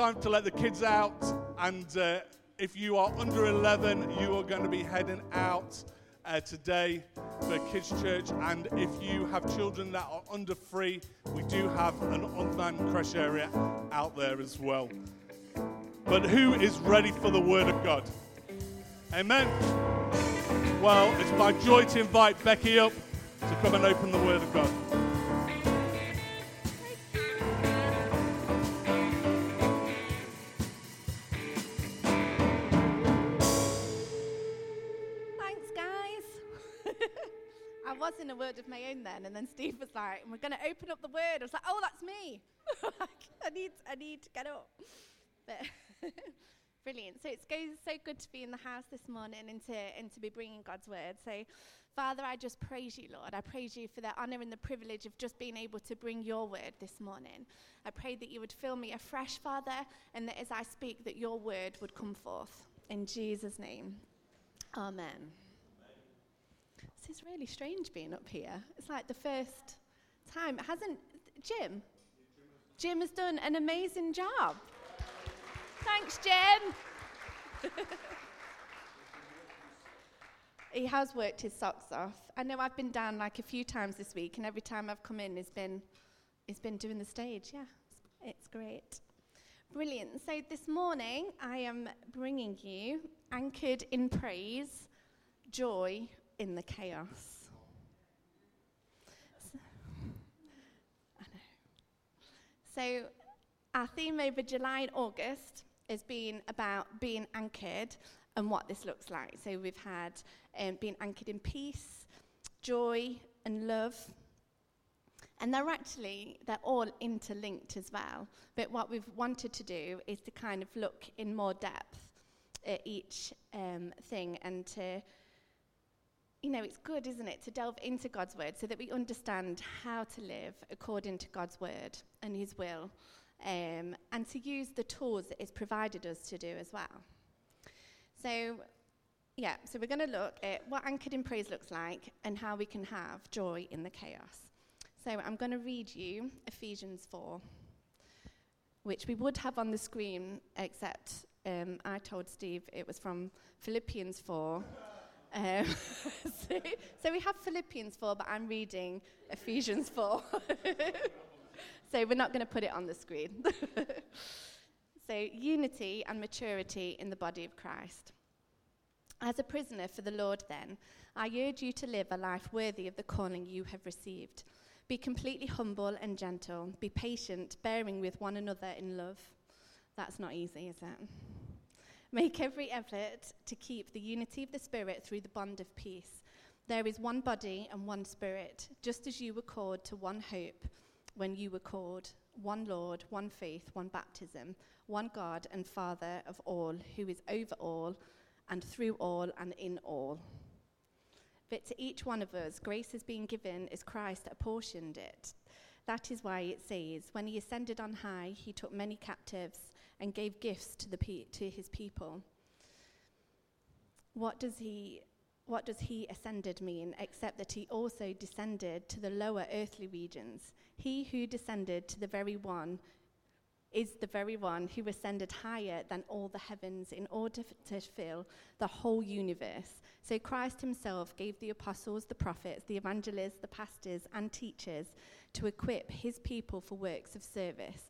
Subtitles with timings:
[0.00, 1.22] Time to let the kids out,
[1.58, 2.20] and uh,
[2.56, 5.76] if you are under 11, you are going to be heading out
[6.24, 7.04] uh, today
[7.40, 8.30] for Kids Church.
[8.40, 11.02] And if you have children that are under three,
[11.34, 13.50] we do have an unmanned crèche area
[13.92, 14.88] out there as well.
[16.06, 18.04] But who is ready for the Word of God?
[19.12, 19.48] Amen.
[20.80, 22.94] Well, it's my joy to invite Becky up
[23.40, 24.89] to come and open the Word of God.
[38.20, 40.68] In a word of my own then, and then Steve was like, "We're going to
[40.68, 42.42] open up the word." I was like, "Oh, that's me!
[43.44, 44.68] I need, I need to get up."
[45.46, 45.66] But
[46.84, 47.22] brilliant.
[47.22, 47.44] So it's
[47.84, 50.62] so good to be in the house this morning and to and to be bringing
[50.62, 51.16] God's word.
[51.24, 51.32] So,
[51.96, 53.34] Father, I just praise you, Lord.
[53.34, 56.22] I praise you for the honor and the privilege of just being able to bring
[56.22, 57.46] your word this morning.
[57.84, 61.16] I pray that you would fill me afresh, Father, and that as I speak, that
[61.16, 62.64] your word would come forth.
[62.88, 63.96] In Jesus' name,
[64.76, 65.32] Amen.
[67.00, 68.62] This is really strange being up here.
[68.76, 69.78] It's like the first
[70.32, 70.58] time.
[70.58, 70.98] Hasn't
[71.42, 71.82] Jim?
[72.76, 74.56] Jim has done an amazing job.
[75.82, 77.72] Thanks, Jim.
[80.72, 82.16] he has worked his socks off.
[82.36, 85.02] I know I've been down like a few times this week, and every time I've
[85.02, 85.82] come in, he's been,
[86.46, 87.50] he's been doing the stage.
[87.54, 87.64] Yeah,
[88.22, 89.00] it's great.
[89.72, 90.20] Brilliant.
[90.26, 93.00] So this morning, I am bringing you
[93.32, 94.88] Anchored in Praise,
[95.50, 96.08] Joy,
[96.40, 97.50] in the chaos.
[99.52, 99.58] So,
[101.20, 101.42] I know.
[102.74, 103.06] So,
[103.74, 107.94] our theme over July and August has been about being anchored
[108.38, 109.36] and what this looks like.
[109.44, 110.14] So, we've had
[110.58, 112.06] um, being anchored in peace,
[112.62, 113.94] joy, and love.
[115.42, 118.26] And they're actually, they're all interlinked as well.
[118.56, 122.08] But what we've wanted to do is to kind of look in more depth
[122.66, 125.02] at each um, thing and to
[126.42, 129.60] you know, it's good, isn't it, to delve into God's word so that we understand
[129.84, 132.90] how to live according to God's word and his will,
[133.44, 137.04] um, and to use the tools that it's provided us to do as well.
[138.22, 138.56] So,
[139.36, 142.56] yeah, so we're going to look at what anchored in praise looks like and how
[142.56, 144.50] we can have joy in the chaos.
[145.02, 147.40] So, I'm going to read you Ephesians 4,
[148.82, 153.30] which we would have on the screen, except um, I told Steve it was from
[153.58, 154.62] Philippians 4.
[155.32, 155.64] Um,
[156.48, 156.60] so,
[157.02, 160.22] so, we have Philippians 4, but I'm reading Ephesians 4.
[161.92, 163.44] so we're not going to put it on the screen.
[165.06, 168.12] so, unity and maturity in the body of Christ.
[169.20, 170.76] As a prisoner for the Lord, then,
[171.14, 174.44] I urge you to live a life worthy of the calling you have received.
[174.88, 176.72] Be completely humble and gentle.
[176.80, 179.18] Be patient, bearing with one another in love.
[179.96, 181.08] That's not easy, is it?
[182.12, 186.24] Make every effort to keep the unity of the Spirit through the bond of peace.
[186.66, 190.66] There is one body and one Spirit, just as you were called to one hope
[191.14, 192.10] when you were called,
[192.42, 194.56] one Lord, one faith, one baptism,
[194.86, 197.96] one God and Father of all, who is over all
[198.48, 200.18] and through all and in all.
[201.48, 205.34] But to each one of us, grace has been given as Christ apportioned it.
[205.86, 210.14] That is why it says, When he ascended on high, he took many captives and
[210.14, 212.22] gave gifts to, the pe- to his people.
[214.14, 215.02] What does he
[215.46, 220.52] what does he ascended mean except that he also descended to the lower earthly regions?
[220.76, 222.78] He who descended to the very one
[223.72, 228.26] is the very one who ascended higher than all the heavens in order to fill
[228.60, 229.82] the whole universe.
[230.02, 234.86] So Christ himself gave the apostles, the prophets, the evangelists, the pastors, and teachers
[235.34, 237.89] to equip his people for works of service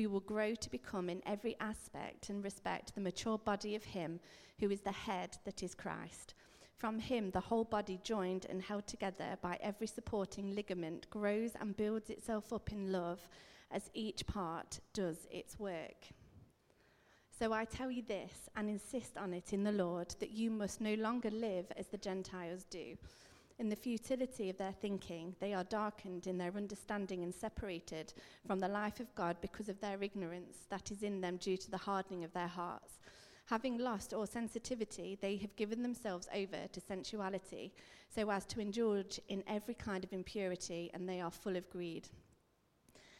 [0.00, 4.18] we will grow to become in every aspect and respect the mature body of Him
[4.58, 6.32] who is the head that is Christ.
[6.78, 11.76] From Him, the whole body, joined and held together by every supporting ligament, grows and
[11.76, 13.20] builds itself up in love
[13.70, 16.08] as each part does its work.
[17.38, 20.80] So I tell you this and insist on it in the Lord that you must
[20.80, 22.96] no longer live as the Gentiles do
[23.60, 28.14] in the futility of their thinking, they are darkened in their understanding and separated
[28.46, 31.70] from the life of God because of their ignorance that is in them due to
[31.70, 32.94] the hardening of their hearts.
[33.44, 37.70] Having lost all sensitivity, they have given themselves over to sensuality,
[38.08, 42.08] so as to indulge in every kind of impurity, and they are full of greed.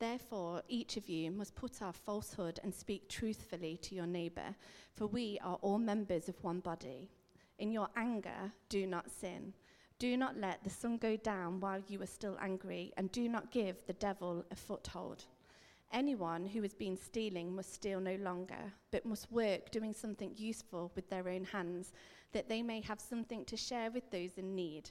[0.00, 4.56] Therefore, each of you must put off falsehood and speak truthfully to your neighbor,
[4.94, 7.10] for we are all members of one body.
[7.58, 9.52] In your anger, do not sin.
[9.98, 13.52] Do not let the sun go down while you are still angry, and do not
[13.52, 15.26] give the devil a foothold.
[15.92, 20.90] Anyone who has been stealing must steal no longer, but must work doing something useful
[20.94, 21.92] with their own hands
[22.32, 24.90] that they may have something to share with those in need.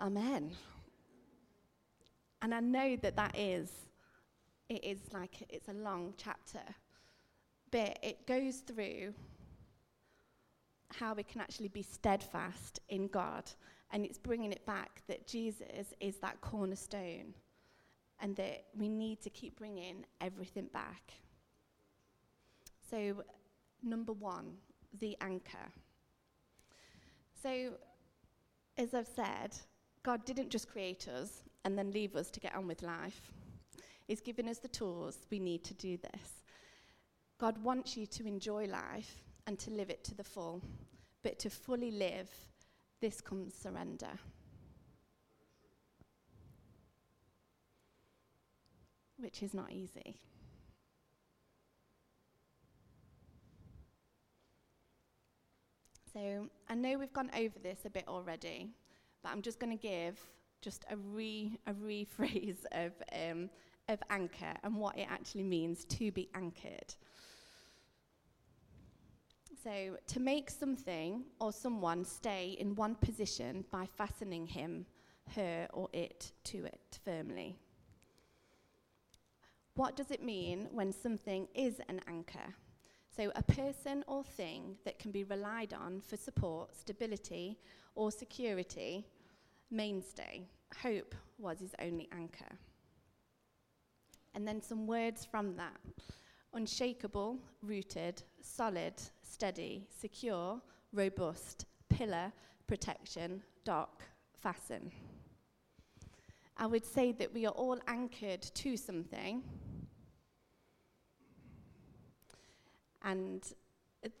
[0.00, 0.50] Amen.
[2.42, 3.70] And I know that that is,
[4.68, 6.62] it is like, it's a long chapter,
[7.70, 9.14] but it goes through
[10.98, 13.44] how we can actually be steadfast in God.
[13.92, 17.34] And it's bringing it back that Jesus is that cornerstone
[18.20, 21.12] and that we need to keep bringing everything back.
[22.90, 23.22] So,
[23.82, 24.54] number one,
[25.00, 25.72] the anchor.
[27.42, 27.74] So,
[28.76, 29.56] as I've said,
[30.04, 33.32] God didn't just create us and then leave us to get on with life.
[34.06, 36.44] He's given us the tools we need to do this.
[37.40, 40.62] God wants you to enjoy life and to live it to the full,
[41.22, 42.30] but to fully live,
[43.00, 44.10] this comes surrender.
[49.16, 50.16] Which is not easy.
[56.12, 58.70] So I know we've gone over this a bit already,
[59.24, 60.20] but I'm just going to give
[60.60, 63.50] just a, re, a rephrase of, um,
[63.88, 66.94] of anchor and what it actually means to be anchored.
[69.64, 74.84] So, to make something or someone stay in one position by fastening him,
[75.34, 77.56] her, or it to it firmly.
[79.74, 82.54] What does it mean when something is an anchor?
[83.16, 87.58] So, a person or thing that can be relied on for support, stability,
[87.94, 89.06] or security,
[89.74, 90.46] mainstay.
[90.82, 92.58] Hope was his only anchor.
[94.34, 95.76] And then some words from that
[96.54, 100.60] unshakable, rooted, solid, steady, secure,
[100.92, 102.32] robust, pillar,
[102.68, 104.02] protection, dock,
[104.40, 104.90] fasten.
[106.56, 109.42] I would say that we are all anchored to something
[113.02, 113.42] and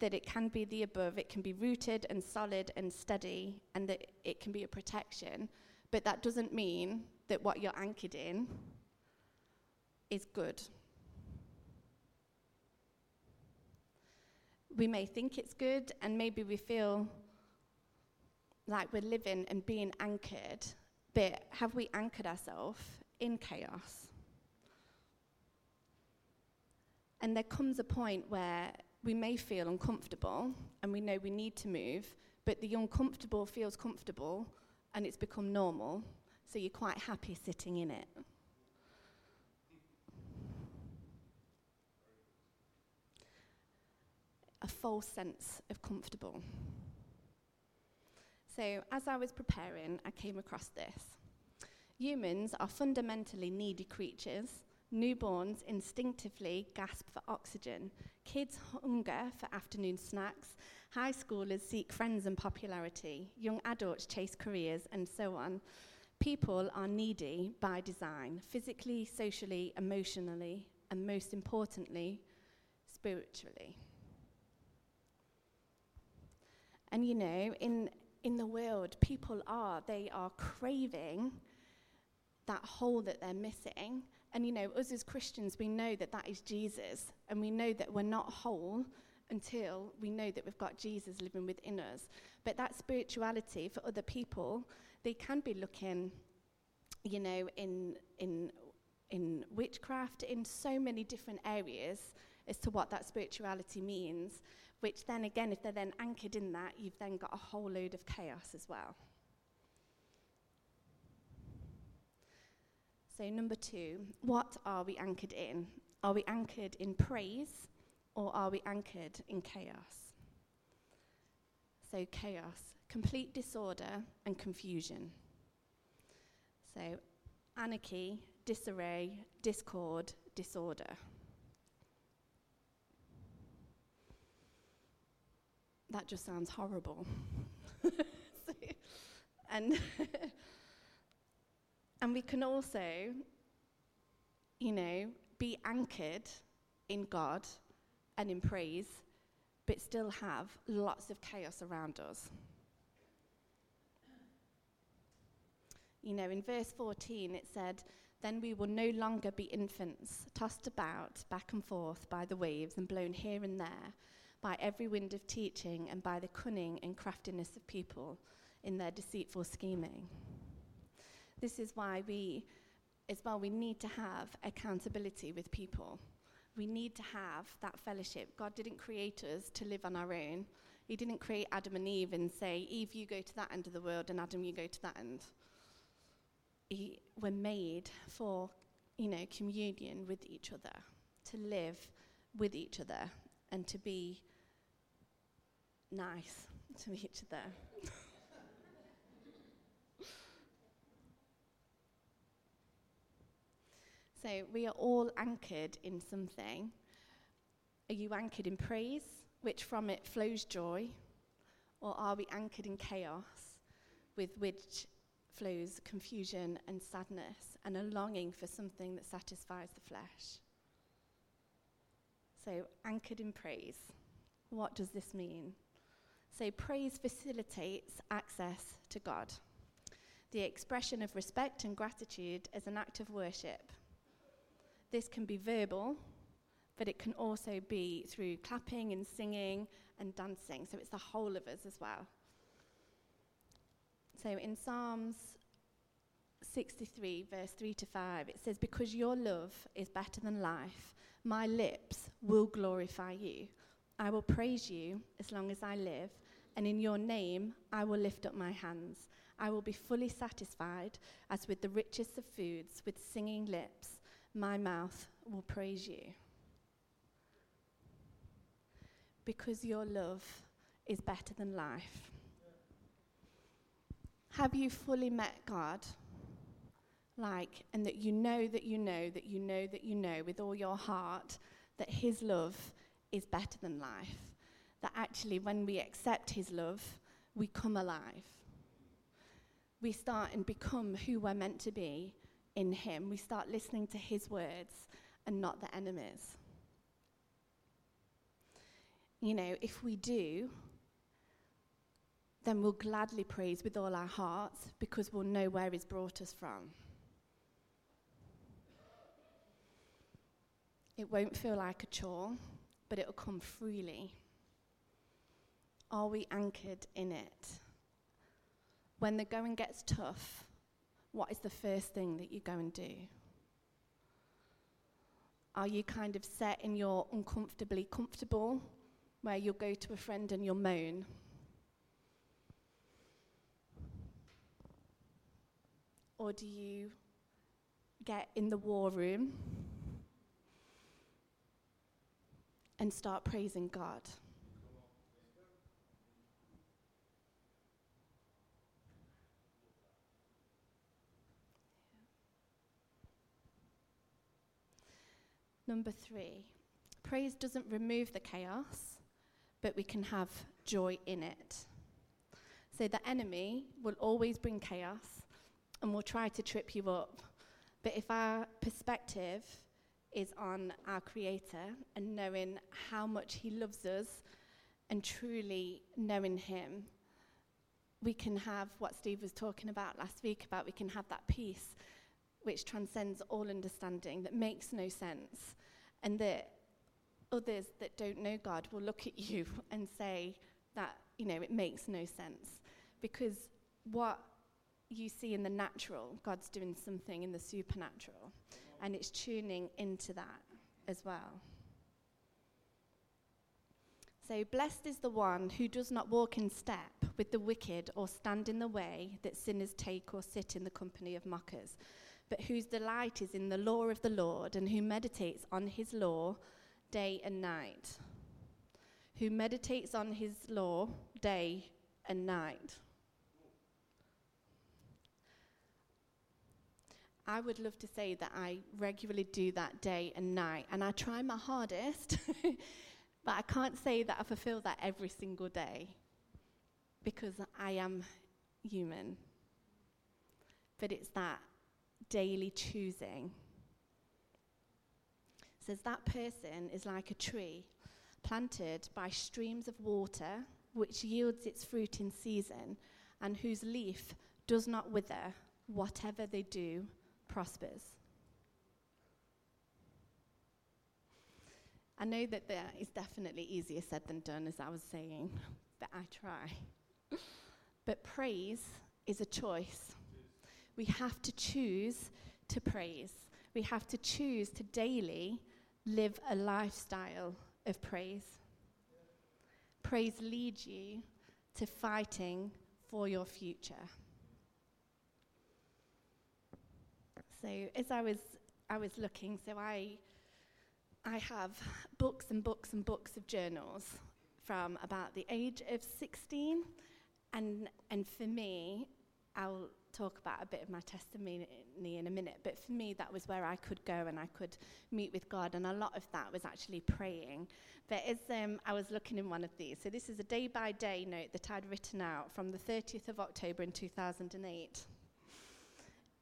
[0.00, 3.88] that it can be the above, it can be rooted and solid and steady, and
[3.88, 5.48] that it can be a protection.
[5.90, 8.46] But that doesn't mean that what you're anchored in
[10.10, 10.62] is good.
[14.76, 17.06] We may think it's good, and maybe we feel
[18.66, 20.66] like we're living and being anchored,
[21.14, 22.80] but have we anchored ourselves
[23.20, 24.08] in chaos?
[27.20, 28.72] And there comes a point where
[29.04, 30.50] we may feel uncomfortable
[30.82, 32.06] and we know we need to move,
[32.44, 34.46] but the uncomfortable feels comfortable
[34.94, 36.02] and it's become normal,
[36.50, 38.06] so you're quite happy sitting in it.
[44.62, 46.40] A false sense of comfortable.
[48.56, 51.18] So, as I was preparing, I came across this.
[51.98, 54.48] Humans are fundamentally needy creatures
[54.94, 57.90] Newborns instinctively gasp for oxygen.
[58.24, 60.56] Kids hunger for afternoon snacks.
[60.90, 63.32] High schoolers seek friends and popularity.
[63.36, 65.60] Young adults chase careers, and so on.
[66.20, 72.20] People are needy by design, physically, socially, emotionally, and most importantly,
[72.86, 73.76] spiritually.
[76.92, 77.90] And you know, in,
[78.22, 81.32] in the world, people are, they are craving
[82.46, 86.28] that hole that they're missing and you know, us as Christians, we know that that
[86.28, 88.84] is Jesus, and we know that we're not whole
[89.30, 92.08] until we know that we've got Jesus living within us.
[92.44, 94.68] But that spirituality for other people,
[95.04, 96.10] they can be looking,
[97.04, 98.50] you know, in, in,
[99.10, 101.98] in witchcraft, in so many different areas
[102.48, 104.42] as to what that spirituality means,
[104.80, 107.94] which then again, if they're then anchored in that, you've then got a whole load
[107.94, 108.96] of chaos as well.
[113.16, 115.68] So, number two, what are we anchored in?
[116.02, 117.68] Are we anchored in praise
[118.16, 120.14] or are we anchored in chaos?
[121.92, 125.12] So, chaos, complete disorder and confusion.
[126.74, 126.80] So,
[127.56, 130.96] anarchy, disarray, discord, disorder.
[135.90, 137.06] That just sounds horrible.
[139.52, 139.78] and
[142.04, 143.14] And we can also,
[144.60, 145.06] you know,
[145.38, 146.28] be anchored
[146.90, 147.46] in God
[148.18, 148.84] and in praise,
[149.64, 152.28] but still have lots of chaos around us.
[156.02, 157.82] You know, in verse 14 it said,
[158.20, 162.76] Then we will no longer be infants, tossed about back and forth by the waves
[162.76, 163.94] and blown here and there
[164.42, 168.18] by every wind of teaching and by the cunning and craftiness of people
[168.62, 170.06] in their deceitful scheming.
[171.44, 172.46] This is why we,
[173.10, 176.00] as well, we need to have accountability with people.
[176.56, 178.34] We need to have that fellowship.
[178.38, 180.46] God didn't create us to live on our own.
[180.86, 183.74] He didn't create Adam and Eve and say, Eve, you go to that end of
[183.74, 185.20] the world, and Adam, you go to that end.
[186.70, 188.48] He, we're made for,
[188.96, 190.74] you know, communion with each other,
[191.30, 191.76] to live
[192.38, 193.10] with each other,
[193.52, 194.22] and to be
[195.92, 196.46] nice
[196.86, 197.42] to each other.
[204.24, 206.70] So we are all anchored in something.
[207.90, 209.02] Are you anchored in praise,
[209.42, 210.88] which from it flows joy?
[211.82, 213.58] Or are we anchored in chaos,
[214.16, 214.86] with which
[215.34, 220.38] flows confusion and sadness and a longing for something that satisfies the flesh?
[222.46, 223.92] So, anchored in praise.
[224.48, 225.52] What does this mean?
[226.38, 229.34] So, praise facilitates access to God,
[230.30, 233.70] the expression of respect and gratitude as an act of worship
[234.94, 235.96] this can be verbal,
[236.78, 239.66] but it can also be through clapping and singing
[239.98, 240.68] and dancing.
[240.70, 242.06] So it's the whole of us as well.
[244.22, 245.16] So in Psalms
[246.54, 251.48] 63, verse 3 to 5, it says, Because your love is better than life, my
[251.48, 253.48] lips will glorify you.
[253.98, 256.10] I will praise you as long as I live,
[256.56, 259.08] and in your name I will lift up my hands.
[259.40, 263.98] I will be fully satisfied, as with the richest of foods, with singing lips
[264.34, 266.02] my mouth will praise you.
[269.24, 270.24] Because your love
[270.86, 272.10] is better than life.
[274.32, 275.80] Have you fully met God?
[277.16, 280.40] Like, and that you know that you know that you know that you know with
[280.40, 281.38] all your heart
[281.78, 282.56] that His love
[283.12, 284.18] is better than life.
[284.82, 286.82] That actually, when we accept His love,
[287.36, 288.24] we come alive.
[289.80, 292.12] We start and become who we're meant to be
[292.56, 293.10] in Him.
[293.10, 294.74] We start listening to His words
[295.26, 296.36] and not the enemy's.
[299.20, 300.50] You know, if we do,
[302.44, 306.34] then we'll gladly praise with all our hearts because we'll know where He's brought us
[306.38, 306.70] from.
[310.96, 312.32] It won't feel like a chore,
[312.88, 314.14] but it'll come freely.
[315.90, 317.48] Are we anchored in it?
[318.98, 320.44] When the going gets tough,
[321.14, 322.90] what is the first thing that you go and do?
[325.54, 328.60] Are you kind of set in your uncomfortably comfortable,
[329.22, 331.06] where you'll go to a friend and you'll moan?
[336.18, 336.90] Or do you
[338.04, 339.34] get in the war room
[342.80, 344.02] and start praising God?
[355.66, 356.44] Number three,
[357.02, 358.98] praise doesn't remove the chaos,
[359.62, 360.28] but we can have
[360.66, 361.56] joy in it.
[362.76, 365.22] So the enemy will always bring chaos
[365.80, 367.22] and will try to trip you up.
[367.82, 369.42] But if our perspective
[370.12, 372.58] is on our Creator and knowing
[372.90, 374.06] how much He loves us
[374.90, 376.84] and truly knowing Him,
[378.02, 381.26] we can have what Steve was talking about last week about we can have that
[381.26, 381.74] peace
[382.44, 385.54] which transcends all understanding, that makes no sense,
[386.02, 386.50] and that
[387.32, 390.36] others that don't know God will look at you and say
[390.74, 392.60] that you know, it makes no sense
[393.00, 393.34] because
[393.90, 394.18] what
[394.88, 398.32] you see in the natural, God's doing something in the supernatural,
[398.82, 400.40] and it's tuning into that
[400.88, 401.40] as well.
[404.26, 406.78] So, blessed is the one who does not walk in step
[407.18, 410.70] with the wicked or stand in the way that sinners take or sit in the
[410.70, 411.76] company of mockers,
[412.28, 415.92] but whose delight is in the law of the Lord and who meditates on his
[415.92, 416.36] law
[416.90, 417.98] day and night.
[419.18, 420.88] Who meditates on his law
[421.20, 421.64] day
[422.08, 422.78] and night.
[427.26, 430.90] I would love to say that I regularly do that day and night, and I
[430.90, 432.18] try my hardest,
[433.24, 435.88] but I can't say that I fulfill that every single day
[437.02, 438.02] because I am
[438.62, 439.16] human.
[440.78, 441.38] But it's that
[442.08, 443.30] daily choosing.
[445.60, 447.64] It says that person is like a tree
[448.22, 452.76] planted by streams of water, which yields its fruit in season,
[453.20, 454.14] and whose leaf
[454.46, 455.34] does not wither,
[455.66, 456.86] whatever they do
[457.28, 457.82] prospers.
[461.98, 465.30] I know that that is definitely easier said than done, as I was saying,
[465.78, 466.50] but I try.
[467.86, 468.62] but praise
[469.06, 469.94] is a choice.
[470.76, 472.10] We have to choose
[472.48, 473.12] to praise.
[473.54, 475.40] We have to choose to daily
[475.86, 477.34] live a lifestyle
[477.66, 478.24] of praise.
[479.82, 481.02] Praise leads you
[481.56, 482.50] to fighting
[482.90, 483.74] for your future.
[487.40, 488.18] So as I was
[488.70, 489.98] I was looking, so I
[491.04, 491.50] I have
[491.98, 493.98] books and books and books of journals
[494.42, 496.62] from about the age of 16
[497.34, 498.88] and and for me
[499.36, 501.46] I'll talk about a bit of my testimony
[501.82, 504.56] in a minute but for me that was where I could go and I could
[504.90, 507.46] meet with God and a lot of that was actually praying
[507.88, 510.48] but as um, I was looking in one of these so this is a day
[510.48, 514.84] by day note that I'd written out from the 30th of October in 2008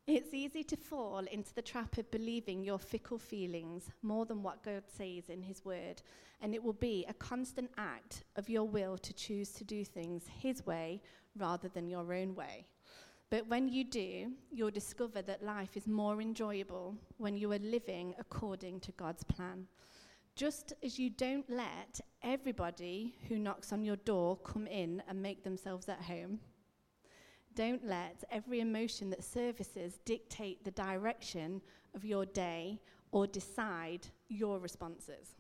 [0.09, 4.64] it's easy to fall into the trap of believing your fickle feelings more than what
[4.64, 6.03] God says in His Word,
[6.40, 10.25] and it will be a constant act of your will to choose to do things
[10.40, 11.01] His way
[11.38, 12.66] rather than your own way.
[13.33, 18.14] But when you do, you'll discover that life is more enjoyable when you are living
[18.18, 19.66] according to God's plan.
[20.37, 25.45] Just as you don't let everybody who knocks on your door come in and make
[25.45, 26.40] themselves at home
[27.55, 31.61] don't let every emotion that surfaces dictate the direction
[31.95, 35.37] of your day or decide your responses.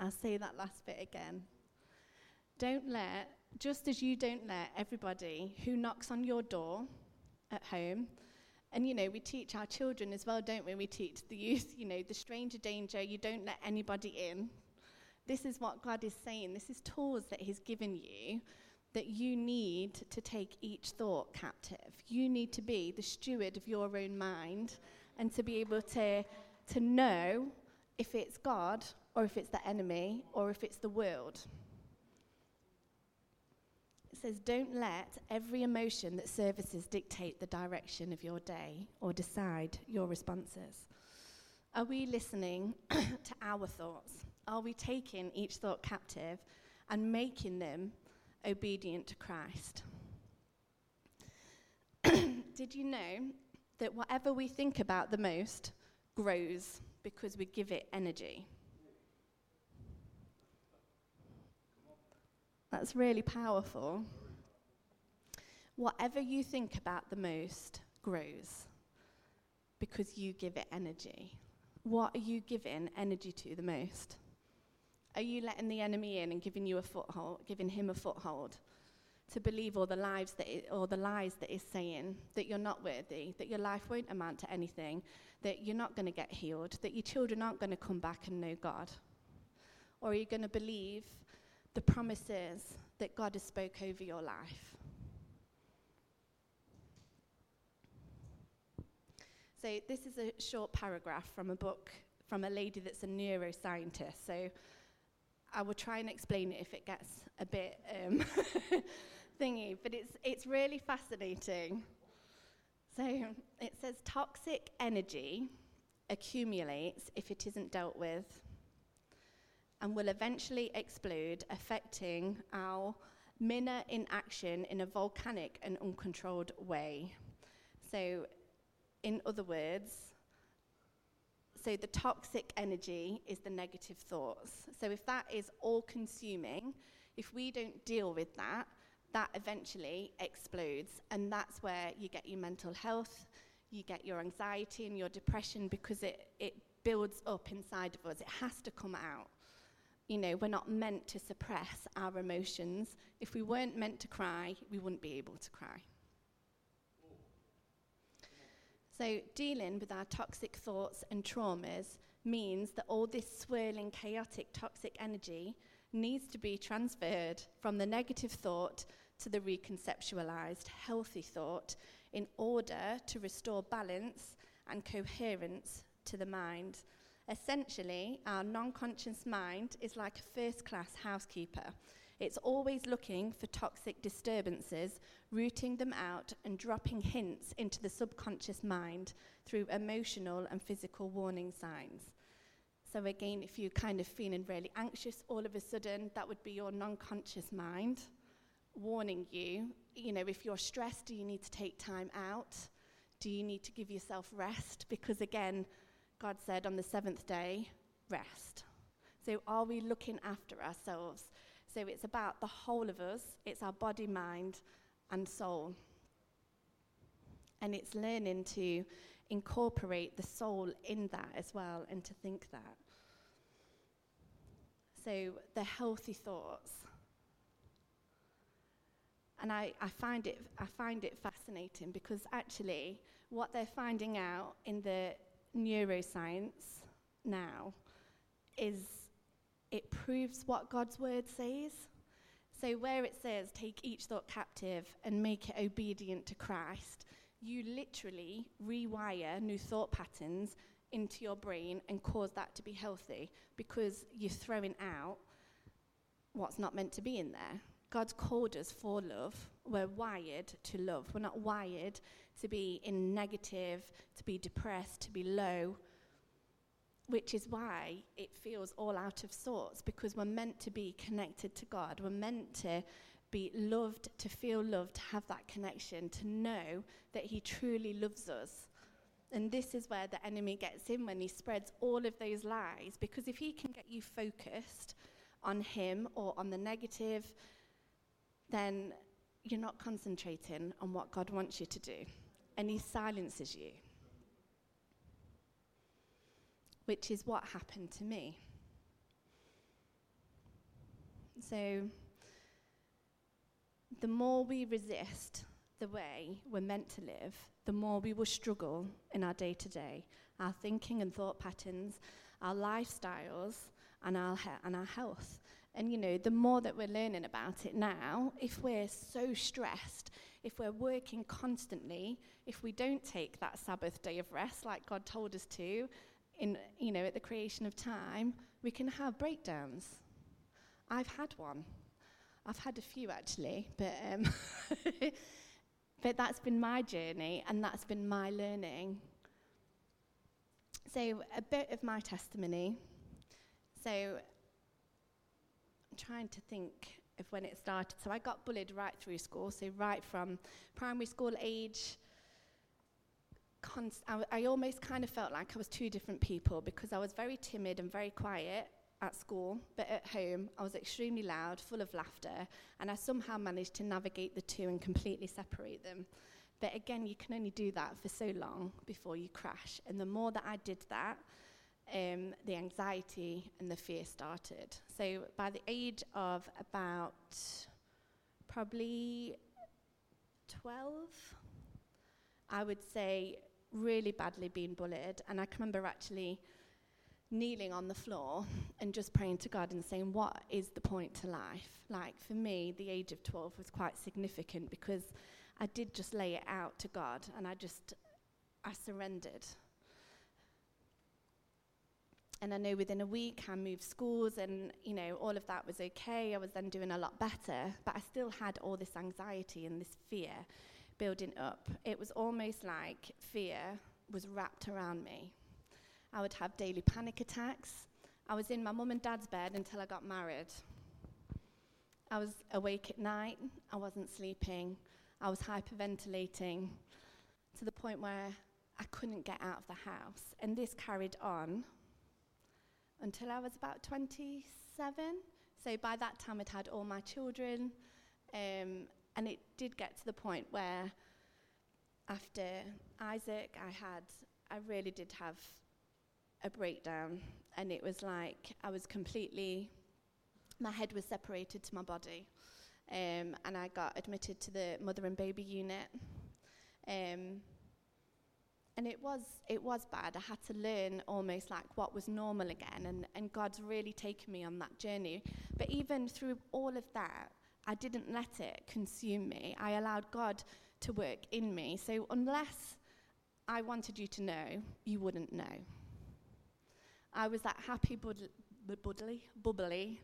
[0.00, 1.42] I'll say that last bit again.
[2.58, 6.84] Don't let, just as you don't let everybody who knocks on your door
[7.50, 8.06] at home,
[8.72, 10.74] and you know, we teach our children as well, don't we?
[10.74, 14.50] We teach the youth, you know, the stranger danger, you don't let anybody in.
[15.26, 16.52] This is what God is saying.
[16.52, 18.40] This is tools that He's given you
[18.96, 21.92] that you need to take each thought captive.
[22.08, 24.76] You need to be the steward of your own mind
[25.18, 26.24] and to be able to,
[26.68, 27.48] to know
[27.98, 31.46] if it's God or if it's the enemy or if it's the world.
[34.20, 39.78] Says, Don't let every emotion that surfaces dictate the direction of your day or decide
[39.88, 40.86] your responses.
[41.74, 44.12] Are we listening to our thoughts?
[44.48, 46.38] Are we taking each thought captive
[46.88, 47.92] and making them
[48.46, 49.82] obedient to Christ.
[52.04, 53.30] Did you know
[53.78, 55.72] that whatever we think about the most
[56.14, 58.46] grows because we give it energy?
[62.78, 64.04] That's really powerful.
[65.76, 68.66] Whatever you think about the most grows
[69.80, 71.32] because you give it energy.
[71.84, 74.16] What are you giving energy to the most?
[75.14, 78.58] Are you letting the enemy in and giving you a foothold, giving him a foothold
[79.32, 82.58] to believe all the lies that it, all the lies that is saying that you're
[82.58, 85.00] not worthy, that your life won't amount to anything,
[85.40, 88.26] that you're not going to get healed, that your children aren't going to come back
[88.26, 88.90] and know God?
[90.02, 91.04] Or are you going to believe
[91.76, 92.62] the promises
[92.98, 94.74] that God has spoke over your life?
[99.60, 101.90] So this is a short paragraph from a book
[102.30, 104.26] from a lady that's a neuroscientist.
[104.26, 104.48] So
[105.54, 107.08] I will try and explain it if it gets
[107.38, 108.24] a bit um,
[109.40, 111.82] thingy, but it's, it's really fascinating.
[112.96, 113.26] So
[113.60, 115.50] it says toxic energy
[116.08, 118.24] accumulates if it isn't dealt with
[119.86, 122.92] and will eventually explode, affecting our
[123.38, 127.12] minna in action in a volcanic and uncontrolled way.
[127.92, 128.26] So,
[129.04, 129.92] in other words,
[131.64, 134.50] so the toxic energy is the negative thoughts.
[134.80, 136.74] So if that is all consuming,
[137.16, 138.66] If we don't deal with that,
[139.12, 141.00] that eventually explodes.
[141.10, 143.26] And that's where you get your mental health,
[143.70, 148.20] you get your anxiety and your depression because it, it builds up inside of us.
[148.20, 149.28] It has to come out.
[150.08, 152.96] You know, we're not meant to suppress our emotions.
[153.20, 155.82] If we weren't meant to cry, we wouldn't be able to cry.
[158.96, 164.96] So, dealing with our toxic thoughts and traumas means that all this swirling, chaotic, toxic
[165.00, 165.56] energy
[165.92, 168.84] needs to be transferred from the negative thought
[169.18, 171.76] to the reconceptualized, healthy thought
[172.12, 174.36] in order to restore balance
[174.70, 176.78] and coherence to the mind.
[177.28, 181.72] Essentially, our non conscious mind is like a first class housekeeper.
[182.20, 185.00] It's always looking for toxic disturbances,
[185.32, 189.12] rooting them out, and dropping hints into the subconscious mind
[189.44, 192.10] through emotional and physical warning signs.
[192.92, 196.42] So, again, if you're kind of feeling really anxious all of a sudden, that would
[196.44, 198.02] be your non conscious mind
[198.74, 199.70] warning you.
[199.96, 202.56] You know, if you're stressed, do you need to take time out?
[203.18, 204.86] Do you need to give yourself rest?
[204.88, 205.66] Because, again,
[206.18, 207.68] God said on the seventh day,
[208.08, 208.64] rest.
[209.24, 211.24] So, are we looking after ourselves?
[211.72, 214.60] So, it's about the whole of us, it's our body, mind,
[215.10, 215.74] and soul.
[217.60, 218.84] And it's learning to
[219.28, 222.76] incorporate the soul in that as well and to think that.
[225.04, 226.70] So, the healthy thoughts.
[229.42, 232.98] And I, I, find it, I find it fascinating because actually,
[233.28, 235.14] what they're finding out in the
[235.56, 236.82] neuroscience
[237.24, 237.72] now
[238.56, 238.78] is
[239.70, 241.72] it proves what God's word says.
[242.60, 247.04] So, where it says, take each thought captive and make it obedient to Christ,
[247.40, 250.56] you literally rewire new thought patterns
[250.92, 255.18] into your brain and cause that to be healthy because you're throwing out
[256.32, 257.60] what's not meant to be in there.
[257.90, 259.34] God's called us for love.
[259.70, 261.06] We're wired to love.
[261.14, 262.00] We're not wired
[262.40, 265.76] to be in negative, to be depressed, to be low,
[267.08, 271.54] which is why it feels all out of sorts because we're meant to be connected
[271.56, 272.00] to God.
[272.02, 272.82] We're meant to
[273.30, 278.28] be loved, to feel loved, to have that connection, to know that He truly loves
[278.28, 278.68] us.
[279.32, 282.96] And this is where the enemy gets in when he spreads all of those lies.
[282.98, 284.94] Because if he can get you focused
[285.42, 287.32] on him or on the negative,
[288.50, 288.92] then
[289.50, 292.04] you're not concentrating on what God wants you to do.
[292.56, 293.70] And he silences you,
[296.86, 298.38] which is what happened to me.
[301.48, 301.82] So,
[304.00, 305.44] the more we resist
[305.80, 307.34] the way we're meant to live,
[307.66, 310.06] the more we will struggle in our day to day,
[310.40, 312.00] our thinking and thought patterns,
[312.40, 313.56] our lifestyles,
[314.06, 315.40] and our, he- and our health.
[315.74, 320.10] And you know, the more that we're learning about it now, if we're so stressed,
[320.42, 325.04] if we're working constantly, if we don't take that Sabbath day of rest like God
[325.04, 325.88] told us to,
[326.38, 329.96] in you know, at the creation of time, we can have breakdowns.
[330.88, 331.64] I've had one.
[332.46, 334.32] I've had a few actually, but um,
[336.00, 338.98] but that's been my journey and that's been my learning.
[340.94, 342.76] So a bit of my testimony.
[343.86, 344.18] So I'm
[345.96, 346.72] trying to think
[347.20, 347.94] of when it started.
[348.02, 350.40] So I got bullied right through school, so right from
[350.74, 351.96] primary school age.
[353.62, 356.98] Const- I, I almost kind of felt like I was two different people because I
[356.98, 358.66] was very timid and very quiet
[359.02, 362.48] at school, but at home I was extremely loud, full of laughter,
[362.80, 366.06] and I somehow managed to navigate the two and completely separate them.
[366.60, 369.80] But again, you can only do that for so long before you crash.
[369.86, 371.18] And the more that I did that,
[371.94, 374.76] um, the anxiety and the fear started.
[374.96, 377.14] So by the age of about
[378.48, 379.36] probably
[380.62, 380.84] 12,
[382.50, 383.36] I would say
[383.72, 385.22] really badly being bullied.
[385.28, 386.38] And I can remember actually
[387.30, 388.44] kneeling on the floor
[388.80, 391.70] and just praying to God and saying, What is the point to life?
[391.88, 395.02] Like for me, the age of 12 was quite significant because
[395.60, 397.94] I did just lay it out to God and I just,
[398.64, 399.46] I surrendered.
[402.42, 405.66] And I know within a week I moved schools and, you know, all of that
[405.66, 406.34] was okay.
[406.34, 409.80] I was then doing a lot better, but I still had all this anxiety and
[409.80, 410.32] this fear
[410.98, 411.68] building up.
[411.84, 413.58] It was almost like fear
[414.12, 415.32] was wrapped around me.
[416.12, 417.88] I would have daily panic attacks.
[418.28, 420.52] I was in my mum and dad's bed until I got married.
[422.10, 423.38] I was awake at night.
[423.72, 424.76] I wasn't sleeping.
[425.20, 426.68] I was hyperventilating
[427.58, 428.28] to the point where
[428.78, 430.34] I couldn't get out of the house.
[430.40, 431.64] And this carried on
[433.00, 434.94] until I was about 27,
[435.62, 437.72] So by that time, I'd had all my children,
[438.34, 440.92] um, and it did get to the point where,
[442.08, 442.42] after
[443.00, 444.04] Isaac, I had,
[444.50, 445.36] I really did have
[446.44, 447.20] a breakdown,
[447.56, 449.70] and it was like I was completely,
[450.60, 452.26] my head was separated to my body,
[452.92, 455.88] um, and I got admitted to the mother and baby unit.
[456.86, 457.40] Um,
[458.76, 460.16] and it was it was bad.
[460.16, 464.32] I had to learn almost like what was normal again, and, and God's really taken
[464.32, 465.22] me on that journey.
[465.56, 467.30] But even through all of that,
[467.66, 469.56] I didn't let it consume me.
[469.58, 470.42] I allowed God
[470.80, 471.76] to work in me.
[471.76, 472.76] So unless
[473.48, 475.44] I wanted you to know, you wouldn't know.
[477.14, 478.28] I was that happy, bud-
[478.82, 480.00] bubbly, bubbly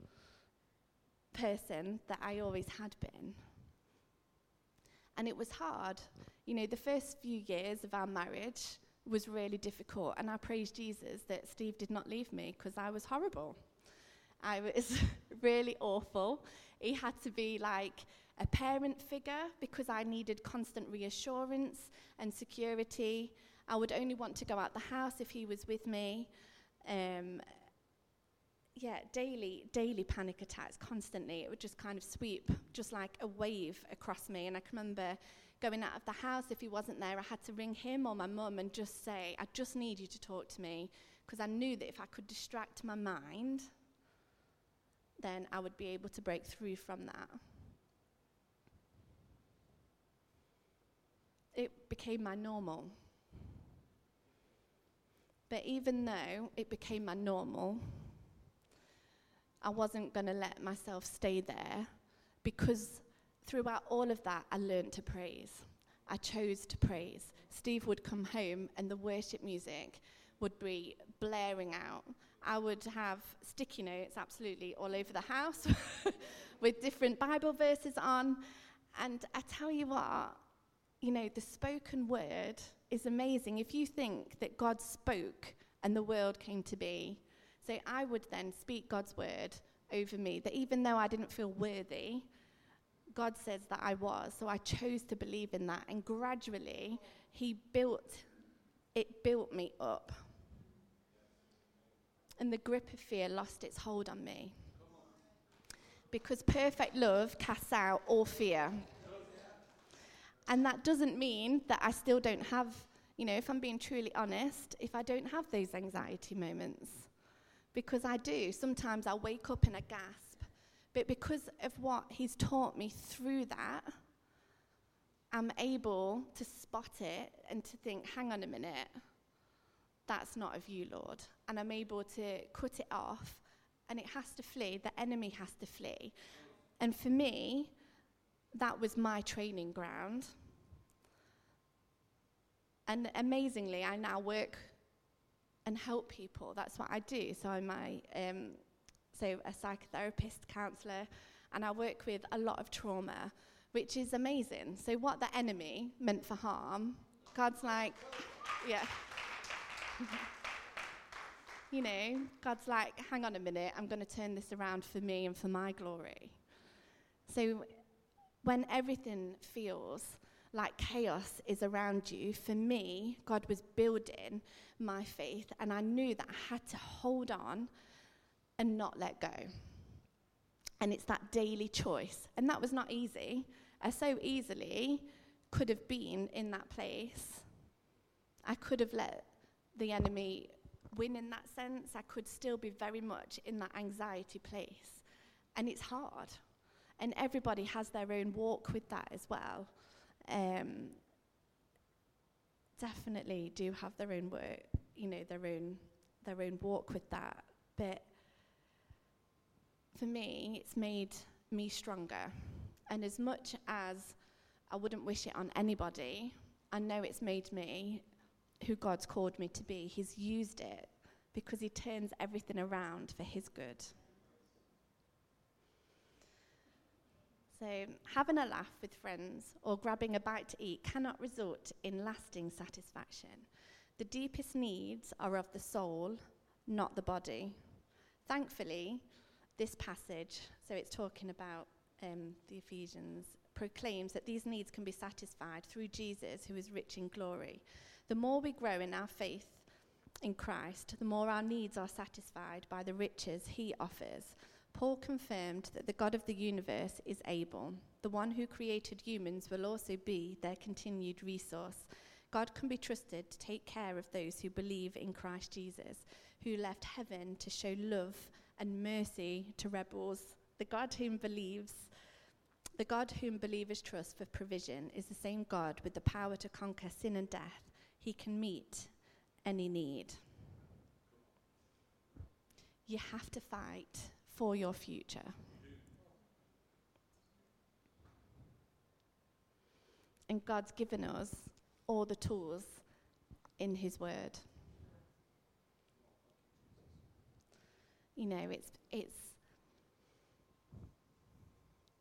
[1.33, 3.35] person that I always had been.
[5.17, 6.01] And it was hard.
[6.47, 8.79] You know, the first few years of our marriage
[9.09, 10.15] was really difficult.
[10.17, 13.57] And I praise Jesus that Steve did not leave me because I was horrible.
[14.43, 14.99] I was
[15.43, 16.45] really awful.
[16.81, 18.05] He had to be like
[18.39, 23.33] a parent figure because I needed constant reassurance and security.
[23.69, 26.29] I would only want to go out the house if he was with me.
[26.89, 27.41] Um,
[28.75, 31.43] yeah, daily, daily panic attacks constantly.
[31.43, 34.47] It would just kind of sweep, just like a wave across me.
[34.47, 35.17] And I can remember
[35.63, 36.45] going out of the house.
[36.51, 39.37] If he wasn't there, I had to ring him or my mum and just say,
[39.39, 40.91] I just need you to talk to me.
[41.25, 43.63] Because I knew that if I could distract my mind,
[45.23, 47.29] then I would be able to break through from that.
[51.55, 52.87] It became my normal.
[55.49, 57.79] But even though it became my normal,
[59.63, 61.87] I wasn't going to let myself stay there
[62.43, 63.02] because
[63.47, 65.63] throughout all of that, I learned to praise.
[66.09, 67.33] I chose to praise.
[67.51, 70.01] Steve would come home and the worship music
[70.41, 72.05] would be blaring out.
[72.45, 75.67] I would have sticky notes absolutely all over the house
[76.61, 78.37] with different Bible verses on.
[79.01, 80.37] And I tell you what,
[81.01, 82.57] you know, the spoken word
[82.91, 83.59] is amazing.
[83.59, 87.19] If you think that God spoke and the world came to be,
[87.67, 89.57] so I would then speak God's word
[89.93, 92.23] over me, that even though I didn't feel worthy,
[93.15, 94.33] God says that I was.
[94.39, 95.85] So I chose to believe in that.
[95.89, 96.99] And gradually,
[97.31, 98.13] He built,
[98.95, 100.13] it built me up.
[102.39, 104.53] And the grip of fear lost its hold on me.
[106.11, 108.73] Because perfect love casts out all fear.
[110.49, 112.75] And that doesn't mean that I still don't have,
[113.17, 116.89] you know, if I'm being truly honest, if I don't have those anxiety moments
[117.75, 118.53] because I do.
[118.53, 120.32] Sometimes I'll wake up in a gasp.
[120.95, 123.83] But because of what he's taught me through that,
[125.33, 128.89] I'm able to spot it and to think, hang on a minute,
[130.07, 131.21] that's not of you, Lord.
[131.49, 133.37] And I'm able to cut it off,
[133.89, 134.79] and it has to flee.
[134.83, 136.13] The enemy has to flee.
[136.81, 137.71] And for me,
[138.59, 140.27] that was my training ground.
[142.89, 144.59] And amazingly, I now work
[145.65, 146.53] and help people.
[146.55, 147.35] That's what I do.
[147.41, 148.51] So I'm a, um,
[149.19, 151.07] so a psychotherapist, counsellor,
[151.55, 153.33] and I work with a lot of trauma,
[153.73, 154.77] which is amazing.
[154.85, 156.97] So what the enemy meant for harm,
[157.35, 157.95] God's like,
[158.69, 158.85] yeah.
[161.71, 164.99] you know, God's like, hang on a minute, I'm going to turn this around for
[164.99, 166.31] me and for my glory.
[167.35, 167.65] So
[168.45, 170.05] when everything feels
[170.53, 174.43] like chaos is around you, for me, God was building
[174.79, 177.69] my faith, and I knew that I had to hold on
[178.59, 179.47] and not let go.
[180.81, 182.29] And it's that daily choice.
[182.37, 183.47] And that was not easy.
[183.81, 185.01] I so easily
[185.51, 187.41] could have been in that place.
[188.45, 189.25] I could have let
[189.77, 190.51] the enemy
[190.97, 191.91] win in that sense.
[191.95, 195.03] I could still be very much in that anxiety place.
[195.57, 196.29] And it's hard.
[196.99, 199.69] And everybody has their own walk with that as well.
[200.29, 200.91] Um,
[202.79, 204.63] definitely do have their own work,
[204.97, 205.77] you know, their own
[206.25, 207.45] their own walk with that.
[207.77, 208.03] But
[210.03, 211.15] for me, it's made
[211.53, 212.33] me stronger.
[212.91, 214.17] And as much as
[214.73, 216.35] I wouldn't wish it on anybody,
[216.73, 218.03] I know it's made me
[218.67, 219.87] who God's called me to be.
[219.87, 220.89] He's used it
[221.35, 223.81] because He turns everything around for His good.
[227.61, 227.67] So,
[228.13, 232.51] having a laugh with friends or grabbing a bite to eat cannot result in lasting
[232.51, 233.47] satisfaction.
[233.99, 236.17] The deepest needs are of the soul,
[236.67, 237.53] not the body.
[238.27, 238.99] Thankfully,
[239.63, 241.69] this passage, so it's talking about
[242.03, 246.99] um, the Ephesians, proclaims that these needs can be satisfied through Jesus, who is rich
[246.99, 247.63] in glory.
[248.09, 249.47] The more we grow in our faith
[250.21, 254.35] in Christ, the more our needs are satisfied by the riches he offers.
[254.73, 257.73] Paul confirmed that the God of the universe is able.
[258.03, 261.87] The one who created humans will also be their continued resource.
[262.33, 265.99] God can be trusted to take care of those who believe in Christ Jesus,
[266.43, 268.17] who left heaven to show love
[268.63, 270.21] and mercy to rebels.
[270.59, 271.75] The God whom believes
[272.79, 276.49] the God whom believers trust for provision is the same God with the power to
[276.49, 277.71] conquer sin and death.
[277.99, 278.89] He can meet
[279.45, 280.15] any need.
[282.87, 283.99] You have to fight
[284.35, 285.35] for your future.
[290.29, 291.35] And God's given us
[291.87, 292.65] all the tools
[293.59, 294.39] in His Word.
[298.23, 299.17] You know, it's, it's,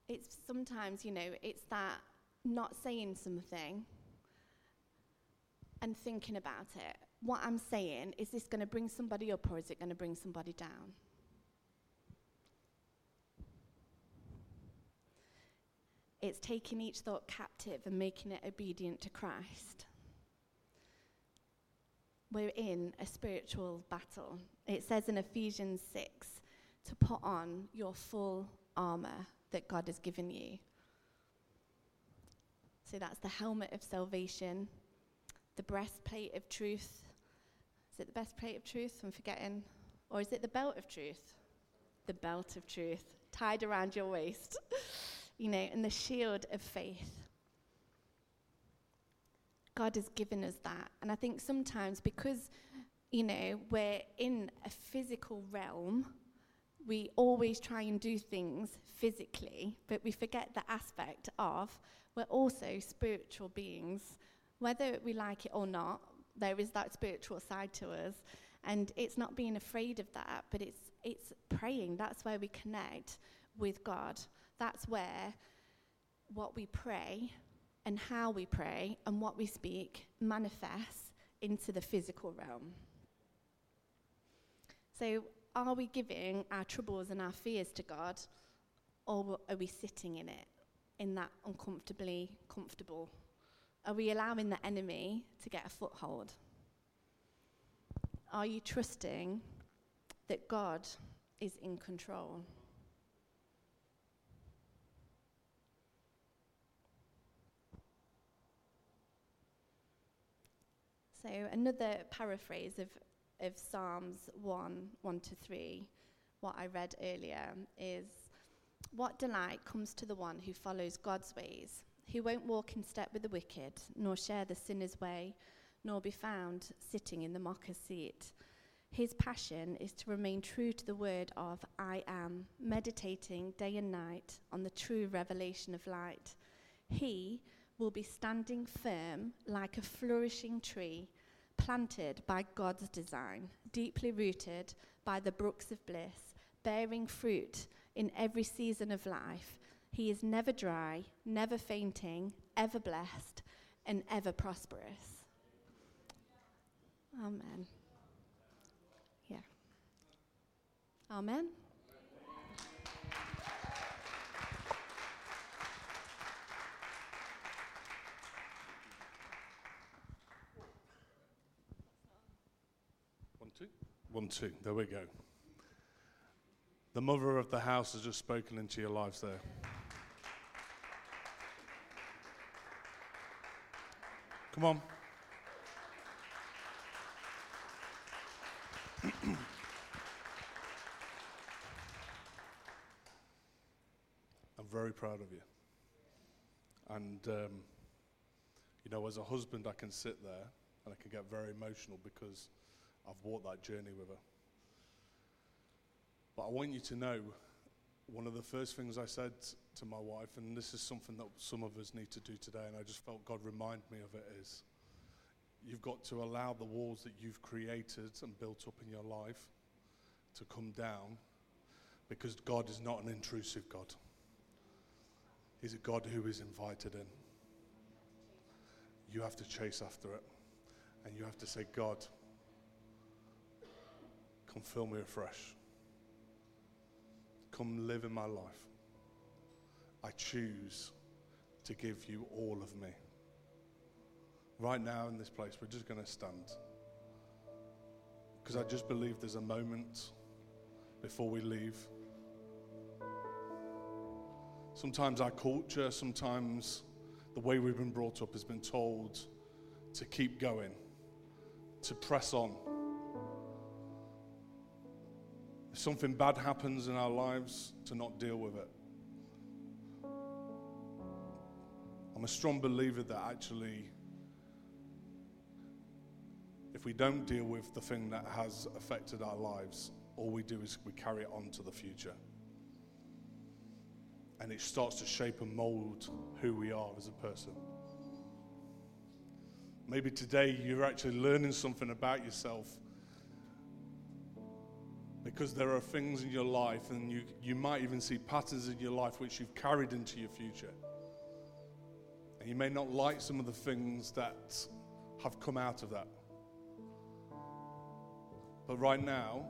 [0.08, 1.98] it's sometimes, you know, it's that
[2.46, 3.86] not saying something
[5.82, 6.98] and thinking about it.
[7.24, 9.96] What I'm saying, is this going to bring somebody up or is it going to
[9.96, 10.94] bring somebody down?
[16.22, 19.86] It's taking each thought captive and making it obedient to Christ.
[22.32, 24.40] We're in a spiritual battle.
[24.66, 26.28] It says in Ephesians 6
[26.86, 30.58] to put on your full armor that God has given you.
[32.90, 34.68] So that's the helmet of salvation,
[35.58, 37.04] the breastplate of truth.
[37.94, 39.02] Is it the breastplate of truth?
[39.04, 39.64] I'm forgetting.
[40.10, 41.34] Or is it the belt of truth?
[42.08, 44.58] The belt of truth tied around your waist.
[45.38, 47.21] you know, and the shield of faith.
[49.82, 50.92] God has given us that.
[51.02, 52.50] And I think sometimes because,
[53.12, 56.06] you know, we're in a physical realm,
[56.88, 61.80] we always try and do things physically, but we forget the aspect of
[62.16, 64.02] we're also spiritual beings.
[64.60, 66.02] Whether we like it or not,
[66.36, 68.16] there is that spiritual side to us.
[68.64, 71.98] And it's not being afraid of that, but it's, it's praying.
[71.98, 73.18] That's where we connect
[73.58, 74.20] with God
[74.62, 75.34] that's where
[76.36, 77.32] what we pray
[77.86, 82.74] and how we pray and what we speak manifests into the physical realm.
[84.98, 85.24] So,
[85.56, 88.20] are we giving our troubles and our fears to God,
[89.06, 90.46] or are we sitting in it,
[91.00, 93.10] in that uncomfortably comfortable?
[93.86, 96.34] Are we allowing the enemy to get a foothold?
[98.32, 99.42] Are you trusting
[100.30, 100.88] that God
[101.40, 102.46] is in control?
[111.22, 112.88] So, another paraphrase of,
[113.42, 115.86] of Psalms 1 1 to 3,
[116.40, 118.06] what I read earlier, is
[118.96, 123.10] What delight comes to the one who follows God's ways, who won't walk in step
[123.14, 125.36] with the wicked, nor share the sinner's way,
[125.84, 128.34] nor be found sitting in the mocker's seat.
[128.90, 133.92] His passion is to remain true to the word of I am, meditating day and
[133.92, 136.36] night on the true revelation of light.
[136.90, 137.42] He
[137.82, 141.10] will be standing firm like a flourishing tree
[141.58, 147.66] planted by God's design, deeply rooted by the brooks of bliss, bearing fruit
[147.96, 149.58] in every season of life.
[149.90, 153.42] He is never dry, never fainting, ever blessed,
[153.86, 155.26] and ever prosperous.
[157.20, 157.66] Amen.
[159.28, 159.38] Yeah.
[161.12, 161.48] Amen.
[174.12, 174.52] One, two.
[174.62, 175.04] There we go.
[176.94, 179.40] The mother of the house has just spoken into your lives there.
[184.52, 184.82] Come on.
[189.24, 189.38] I'm
[194.70, 195.40] very proud of you.
[196.90, 197.62] And, um,
[198.84, 200.50] you know, as a husband, I can sit there
[200.84, 202.50] and I can get very emotional because
[203.08, 204.20] I've walked that journey with her.
[206.36, 207.20] But I want you to know
[208.08, 209.32] one of the first things I said
[209.76, 212.64] to my wife, and this is something that some of us need to do today,
[212.68, 214.64] and I just felt God remind me of it, is
[215.64, 219.40] you've got to allow the walls that you've created and built up in your life
[220.36, 221.18] to come down
[222.10, 223.94] because God is not an intrusive God.
[225.62, 227.06] He's a God who is invited in.
[229.14, 230.24] You have to chase after it,
[231.06, 232.06] and you have to say, God,
[234.54, 235.56] Come fill me afresh.
[237.52, 238.44] Come live in my life.
[240.04, 240.92] I choose
[241.64, 242.90] to give you all of me.
[244.60, 246.52] Right now in this place, we're just going to stand.
[248.44, 250.12] Because I just believe there's a moment
[251.02, 251.78] before we leave
[254.74, 256.84] Sometimes our culture, sometimes
[257.34, 259.20] the way we've been brought up has been told
[259.94, 260.72] to keep going,
[261.84, 262.52] to press on.
[265.82, 268.70] Something bad happens in our lives, to not deal with it.
[272.16, 273.90] I'm a strong believer that actually,
[276.76, 280.60] if we don't deal with the thing that has affected our lives, all we do
[280.62, 282.14] is we carry it on to the future.
[284.40, 286.10] And it starts to shape and mold
[286.42, 287.54] who we are as a person.
[289.88, 292.68] Maybe today you're actually learning something about yourself
[295.24, 298.80] because there are things in your life, and you, you might even see patterns in
[298.80, 300.74] your life which you've carried into your future.
[302.40, 304.36] And you may not like some of the things that
[305.22, 306.08] have come out of that.
[308.68, 309.46] But right now,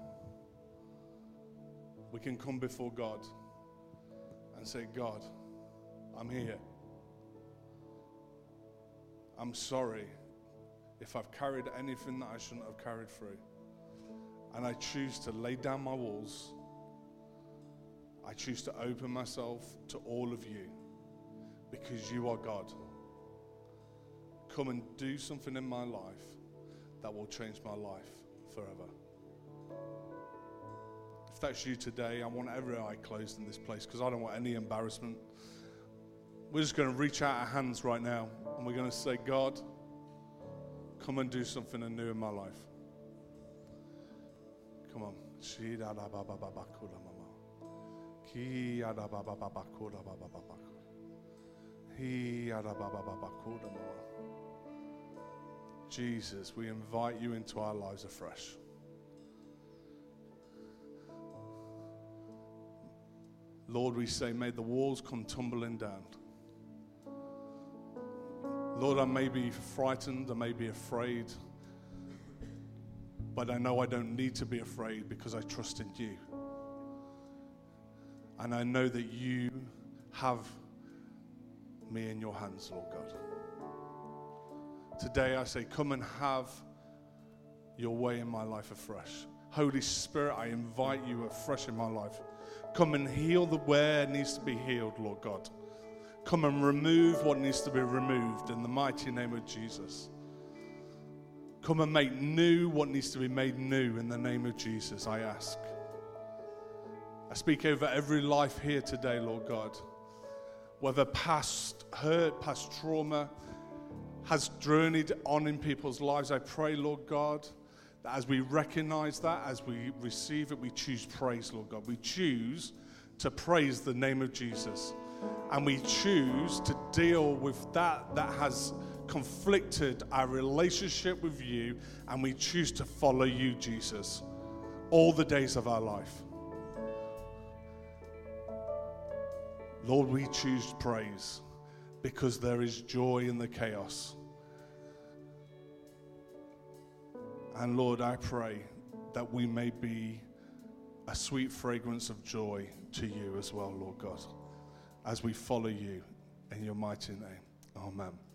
[2.12, 3.26] we can come before God
[4.58, 5.24] and say, God,
[6.18, 6.58] I'm here.
[9.40, 10.06] I'm sorry
[11.00, 13.38] if I've carried anything that I shouldn't have carried through.
[14.56, 16.54] And I choose to lay down my walls.
[18.28, 20.70] I choose to open myself to all of you
[21.72, 22.72] because you are God.
[24.54, 26.24] Come and do something in my life
[27.02, 28.12] that will change my life
[28.54, 28.90] forever.
[31.34, 34.22] If that's you today, I want every eye closed in this place because I don't
[34.22, 35.18] want any embarrassment.
[36.52, 38.28] We're just going to reach out our hands right now
[38.58, 39.60] and we're going to say, God,
[41.00, 42.60] come and do something new in my life.
[44.92, 45.14] Come on.
[55.90, 58.56] Jesus, we invite you into our lives afresh.
[63.68, 66.04] Lord, we say, may the walls come tumbling down.
[68.78, 71.26] Lord, I may be frightened, I may be afraid.
[73.34, 76.18] But I know I don't need to be afraid because I trust in you.
[78.40, 79.52] And I know that you
[80.12, 80.48] have
[81.90, 83.14] me in your hands, Lord God.
[85.00, 86.50] Today I say, come and have
[87.78, 89.26] your way in my life afresh.
[89.50, 92.20] Holy Spirit, I invite you afresh in my life.
[92.74, 95.50] Come and heal the where needs to be healed, Lord God.
[96.24, 100.10] Come and remove what needs to be removed in the mighty name of Jesus.
[101.62, 105.06] Come and make new what needs to be made new in the name of Jesus,
[105.06, 105.60] I ask.
[107.30, 109.78] I speak over every life here today, Lord God.
[110.80, 113.30] Whether past hurt, past trauma
[114.24, 117.48] has journeyed on in people's lives, I pray, Lord God,
[118.02, 121.86] that as we recognize that, as we receive it, we choose praise, Lord God.
[121.86, 122.74] We choose
[123.20, 124.94] to praise the name of Jesus.
[125.52, 128.74] And we choose to deal with that that has
[129.12, 131.76] conflicted our relationship with you,
[132.08, 134.24] and we choose to follow you, Jesus,
[134.90, 136.24] all the days of our life.
[139.86, 141.42] Lord, we choose praise
[142.02, 144.16] because there is joy in the chaos.
[147.58, 148.64] And Lord, I pray
[149.14, 150.22] that we may be
[151.10, 154.22] a sweet fragrance of joy to you as well, Lord God,
[155.06, 156.02] as we follow you
[156.56, 157.44] in your mighty name.
[157.76, 158.31] Amen.